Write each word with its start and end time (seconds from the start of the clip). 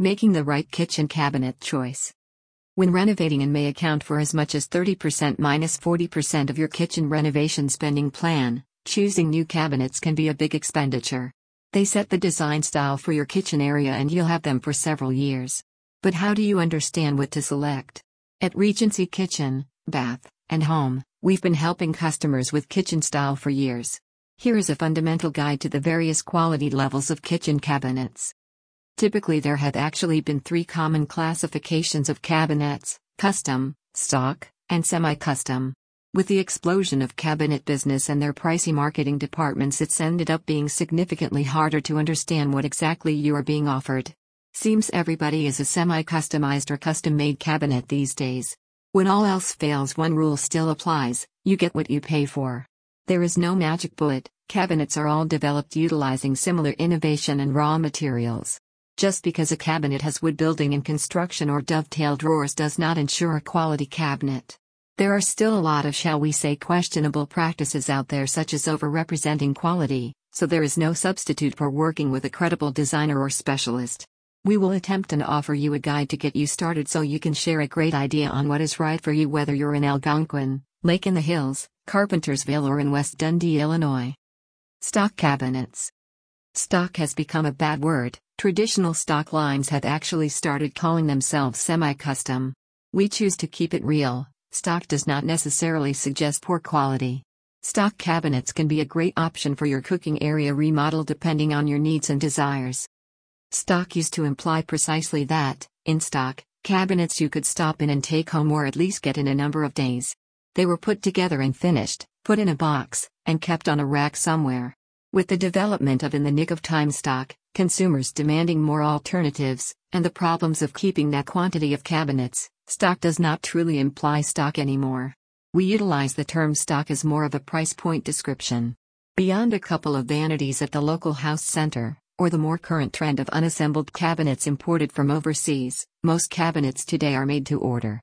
Making 0.00 0.32
the 0.32 0.42
right 0.42 0.68
kitchen 0.68 1.06
cabinet 1.06 1.60
choice. 1.60 2.12
When 2.74 2.90
renovating 2.90 3.44
and 3.44 3.52
may 3.52 3.68
account 3.68 4.02
for 4.02 4.18
as 4.18 4.34
much 4.34 4.56
as 4.56 4.66
30% 4.66 5.38
minus 5.38 5.78
40% 5.78 6.50
of 6.50 6.58
your 6.58 6.66
kitchen 6.66 7.08
renovation 7.08 7.68
spending 7.68 8.10
plan, 8.10 8.64
choosing 8.84 9.30
new 9.30 9.44
cabinets 9.44 10.00
can 10.00 10.16
be 10.16 10.26
a 10.26 10.34
big 10.34 10.52
expenditure. 10.52 11.30
They 11.72 11.84
set 11.84 12.10
the 12.10 12.18
design 12.18 12.64
style 12.64 12.96
for 12.96 13.12
your 13.12 13.24
kitchen 13.24 13.60
area 13.60 13.92
and 13.92 14.10
you'll 14.10 14.26
have 14.26 14.42
them 14.42 14.58
for 14.58 14.72
several 14.72 15.12
years. 15.12 15.62
But 16.02 16.14
how 16.14 16.34
do 16.34 16.42
you 16.42 16.58
understand 16.58 17.16
what 17.16 17.30
to 17.30 17.40
select? 17.40 18.02
At 18.40 18.56
Regency 18.56 19.06
Kitchen, 19.06 19.66
Bath, 19.86 20.28
and 20.48 20.64
Home, 20.64 21.04
we've 21.22 21.40
been 21.40 21.54
helping 21.54 21.92
customers 21.92 22.52
with 22.52 22.68
kitchen 22.68 23.00
style 23.00 23.36
for 23.36 23.50
years. 23.50 24.00
Here 24.38 24.56
is 24.56 24.70
a 24.70 24.74
fundamental 24.74 25.30
guide 25.30 25.60
to 25.60 25.68
the 25.68 25.78
various 25.78 26.20
quality 26.20 26.68
levels 26.68 27.12
of 27.12 27.22
kitchen 27.22 27.60
cabinets. 27.60 28.34
Typically, 29.04 29.38
there 29.38 29.56
have 29.56 29.76
actually 29.76 30.22
been 30.22 30.40
three 30.40 30.64
common 30.64 31.04
classifications 31.04 32.08
of 32.08 32.22
cabinets 32.22 32.98
custom, 33.18 33.74
stock, 33.92 34.48
and 34.70 34.86
semi 34.86 35.14
custom. 35.14 35.74
With 36.14 36.26
the 36.26 36.38
explosion 36.38 37.02
of 37.02 37.14
cabinet 37.14 37.66
business 37.66 38.08
and 38.08 38.22
their 38.22 38.32
pricey 38.32 38.72
marketing 38.72 39.18
departments, 39.18 39.82
it's 39.82 40.00
ended 40.00 40.30
up 40.30 40.46
being 40.46 40.70
significantly 40.70 41.42
harder 41.42 41.82
to 41.82 41.98
understand 41.98 42.54
what 42.54 42.64
exactly 42.64 43.12
you 43.12 43.36
are 43.36 43.42
being 43.42 43.68
offered. 43.68 44.14
Seems 44.54 44.88
everybody 44.94 45.46
is 45.46 45.60
a 45.60 45.66
semi 45.66 46.02
customized 46.02 46.70
or 46.70 46.78
custom 46.78 47.14
made 47.14 47.38
cabinet 47.38 47.90
these 47.90 48.14
days. 48.14 48.56
When 48.92 49.06
all 49.06 49.26
else 49.26 49.52
fails, 49.52 49.98
one 49.98 50.16
rule 50.16 50.38
still 50.38 50.70
applies 50.70 51.26
you 51.44 51.58
get 51.58 51.74
what 51.74 51.90
you 51.90 52.00
pay 52.00 52.24
for. 52.24 52.64
There 53.06 53.22
is 53.22 53.36
no 53.36 53.54
magic 53.54 53.96
bullet, 53.96 54.30
cabinets 54.48 54.96
are 54.96 55.08
all 55.08 55.26
developed 55.26 55.76
utilizing 55.76 56.34
similar 56.36 56.70
innovation 56.70 57.40
and 57.40 57.54
raw 57.54 57.76
materials. 57.76 58.58
Just 58.96 59.24
because 59.24 59.50
a 59.50 59.56
cabinet 59.56 60.02
has 60.02 60.22
wood 60.22 60.36
building 60.36 60.72
and 60.72 60.84
construction 60.84 61.50
or 61.50 61.60
dovetail 61.60 62.16
drawers 62.16 62.54
does 62.54 62.78
not 62.78 62.96
ensure 62.96 63.36
a 63.36 63.40
quality 63.40 63.86
cabinet. 63.86 64.56
There 64.98 65.12
are 65.16 65.20
still 65.20 65.58
a 65.58 65.58
lot 65.58 65.84
of, 65.84 65.96
shall 65.96 66.20
we 66.20 66.30
say, 66.30 66.54
questionable 66.54 67.26
practices 67.26 67.90
out 67.90 68.06
there, 68.06 68.28
such 68.28 68.54
as 68.54 68.66
overrepresenting 68.66 69.56
quality, 69.56 70.14
so 70.30 70.46
there 70.46 70.62
is 70.62 70.78
no 70.78 70.92
substitute 70.92 71.56
for 71.56 71.70
working 71.70 72.12
with 72.12 72.24
a 72.24 72.30
credible 72.30 72.70
designer 72.70 73.20
or 73.20 73.30
specialist. 73.30 74.06
We 74.44 74.56
will 74.56 74.70
attempt 74.70 75.12
and 75.12 75.24
offer 75.24 75.54
you 75.54 75.74
a 75.74 75.80
guide 75.80 76.10
to 76.10 76.16
get 76.16 76.36
you 76.36 76.46
started 76.46 76.86
so 76.86 77.00
you 77.00 77.18
can 77.18 77.34
share 77.34 77.62
a 77.62 77.66
great 77.66 77.94
idea 77.94 78.28
on 78.28 78.46
what 78.46 78.60
is 78.60 78.78
right 78.78 79.00
for 79.00 79.10
you, 79.10 79.28
whether 79.28 79.54
you're 79.54 79.74
in 79.74 79.82
Algonquin, 79.82 80.62
Lake 80.84 81.08
in 81.08 81.14
the 81.14 81.20
Hills, 81.20 81.68
Carpentersville, 81.88 82.68
or 82.68 82.78
in 82.78 82.92
West 82.92 83.18
Dundee, 83.18 83.58
Illinois. 83.58 84.14
Stock 84.80 85.16
cabinets. 85.16 85.90
Stock 86.54 86.96
has 86.96 87.14
become 87.14 87.46
a 87.46 87.52
bad 87.52 87.82
word, 87.82 88.18
Traditional 88.36 88.94
stock 88.94 89.32
lines 89.32 89.68
have 89.68 89.84
actually 89.84 90.28
started 90.28 90.74
calling 90.74 91.06
themselves 91.06 91.58
semi 91.58 91.94
custom. 91.94 92.52
We 92.92 93.08
choose 93.08 93.36
to 93.38 93.46
keep 93.46 93.72
it 93.72 93.84
real, 93.84 94.26
stock 94.50 94.86
does 94.88 95.06
not 95.06 95.24
necessarily 95.24 95.92
suggest 95.92 96.42
poor 96.42 96.58
quality. 96.58 97.22
Stock 97.62 97.96
cabinets 97.96 98.52
can 98.52 98.68
be 98.68 98.80
a 98.80 98.84
great 98.84 99.14
option 99.16 99.54
for 99.54 99.66
your 99.66 99.80
cooking 99.80 100.22
area 100.22 100.52
remodel 100.52 101.04
depending 101.04 101.54
on 101.54 101.68
your 101.68 101.78
needs 101.78 102.10
and 102.10 102.20
desires. 102.20 102.86
Stock 103.52 103.96
used 103.96 104.12
to 104.14 104.24
imply 104.24 104.62
precisely 104.62 105.24
that, 105.24 105.66
in 105.86 106.00
stock, 106.00 106.44
cabinets 106.64 107.20
you 107.20 107.30
could 107.30 107.46
stop 107.46 107.80
in 107.80 107.88
and 107.88 108.02
take 108.02 108.30
home 108.30 108.50
or 108.52 108.66
at 108.66 108.76
least 108.76 109.00
get 109.00 109.16
in 109.16 109.28
a 109.28 109.34
number 109.34 109.64
of 109.64 109.74
days. 109.74 110.14
They 110.54 110.66
were 110.66 110.76
put 110.76 111.02
together 111.02 111.40
and 111.40 111.56
finished, 111.56 112.04
put 112.24 112.38
in 112.38 112.48
a 112.48 112.54
box, 112.56 113.08
and 113.24 113.40
kept 113.40 113.68
on 113.68 113.80
a 113.80 113.86
rack 113.86 114.16
somewhere. 114.16 114.76
With 115.14 115.28
the 115.28 115.36
development 115.36 116.02
of 116.02 116.12
in 116.12 116.24
the 116.24 116.32
nick 116.32 116.50
of 116.50 116.60
time 116.60 116.90
stock, 116.90 117.36
consumers 117.54 118.10
demanding 118.10 118.60
more 118.60 118.82
alternatives, 118.82 119.72
and 119.92 120.04
the 120.04 120.10
problems 120.10 120.60
of 120.60 120.74
keeping 120.74 121.10
that 121.10 121.24
quantity 121.24 121.72
of 121.72 121.84
cabinets, 121.84 122.50
stock 122.66 122.98
does 122.98 123.20
not 123.20 123.40
truly 123.40 123.78
imply 123.78 124.22
stock 124.22 124.58
anymore. 124.58 125.14
We 125.52 125.66
utilize 125.66 126.14
the 126.14 126.24
term 126.24 126.56
stock 126.56 126.90
as 126.90 127.04
more 127.04 127.22
of 127.22 127.32
a 127.36 127.38
price 127.38 127.72
point 127.72 128.02
description. 128.02 128.74
Beyond 129.16 129.54
a 129.54 129.60
couple 129.60 129.94
of 129.94 130.06
vanities 130.06 130.60
at 130.60 130.72
the 130.72 130.80
local 130.80 131.12
house 131.12 131.44
center, 131.44 131.96
or 132.18 132.28
the 132.28 132.36
more 132.36 132.58
current 132.58 132.92
trend 132.92 133.20
of 133.20 133.28
unassembled 133.28 133.92
cabinets 133.92 134.48
imported 134.48 134.90
from 134.90 135.12
overseas, 135.12 135.86
most 136.02 136.28
cabinets 136.28 136.84
today 136.84 137.14
are 137.14 137.24
made 137.24 137.46
to 137.46 137.60
order. 137.60 138.00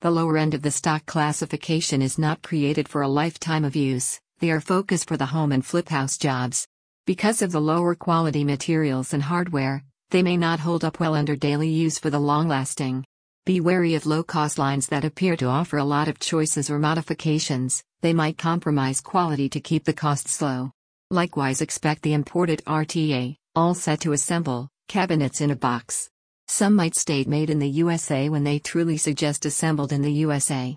The 0.00 0.10
lower 0.10 0.38
end 0.38 0.54
of 0.54 0.62
the 0.62 0.70
stock 0.70 1.04
classification 1.04 2.00
is 2.00 2.16
not 2.16 2.40
created 2.40 2.88
for 2.88 3.02
a 3.02 3.08
lifetime 3.08 3.66
of 3.66 3.76
use, 3.76 4.18
they 4.38 4.50
are 4.50 4.60
focused 4.60 5.08
for 5.08 5.16
the 5.16 5.26
home 5.26 5.52
and 5.52 5.64
flip 5.64 5.88
house 5.88 6.16
jobs. 6.18 6.66
Because 7.06 7.42
of 7.42 7.52
the 7.52 7.60
lower 7.60 7.94
quality 7.94 8.44
materials 8.44 9.12
and 9.14 9.22
hardware, 9.22 9.84
they 10.10 10.22
may 10.22 10.36
not 10.36 10.60
hold 10.60 10.84
up 10.84 11.00
well 11.00 11.14
under 11.14 11.36
daily 11.36 11.68
use 11.68 11.98
for 11.98 12.10
the 12.10 12.18
long 12.18 12.48
lasting. 12.48 13.04
Be 13.46 13.60
wary 13.60 13.94
of 13.94 14.06
low 14.06 14.22
cost 14.22 14.58
lines 14.58 14.88
that 14.88 15.04
appear 15.04 15.36
to 15.36 15.46
offer 15.46 15.78
a 15.78 15.84
lot 15.84 16.08
of 16.08 16.18
choices 16.18 16.70
or 16.70 16.78
modifications, 16.78 17.82
they 18.02 18.12
might 18.12 18.38
compromise 18.38 19.00
quality 19.00 19.48
to 19.48 19.60
keep 19.60 19.84
the 19.84 19.92
costs 19.92 20.40
low. 20.42 20.70
Likewise, 21.10 21.62
expect 21.62 22.02
the 22.02 22.12
imported 22.12 22.62
RTA, 22.66 23.36
all 23.56 23.74
set 23.74 24.00
to 24.02 24.12
assemble, 24.12 24.68
cabinets 24.88 25.40
in 25.40 25.50
a 25.50 25.56
box. 25.56 26.10
Some 26.46 26.74
might 26.74 26.94
state 26.94 27.28
made 27.28 27.50
in 27.50 27.58
the 27.58 27.76
USA 27.82 28.28
when 28.28 28.44
they 28.44 28.58
truly 28.58 28.96
suggest 28.96 29.46
assembled 29.46 29.92
in 29.92 30.02
the 30.02 30.12
USA. 30.24 30.66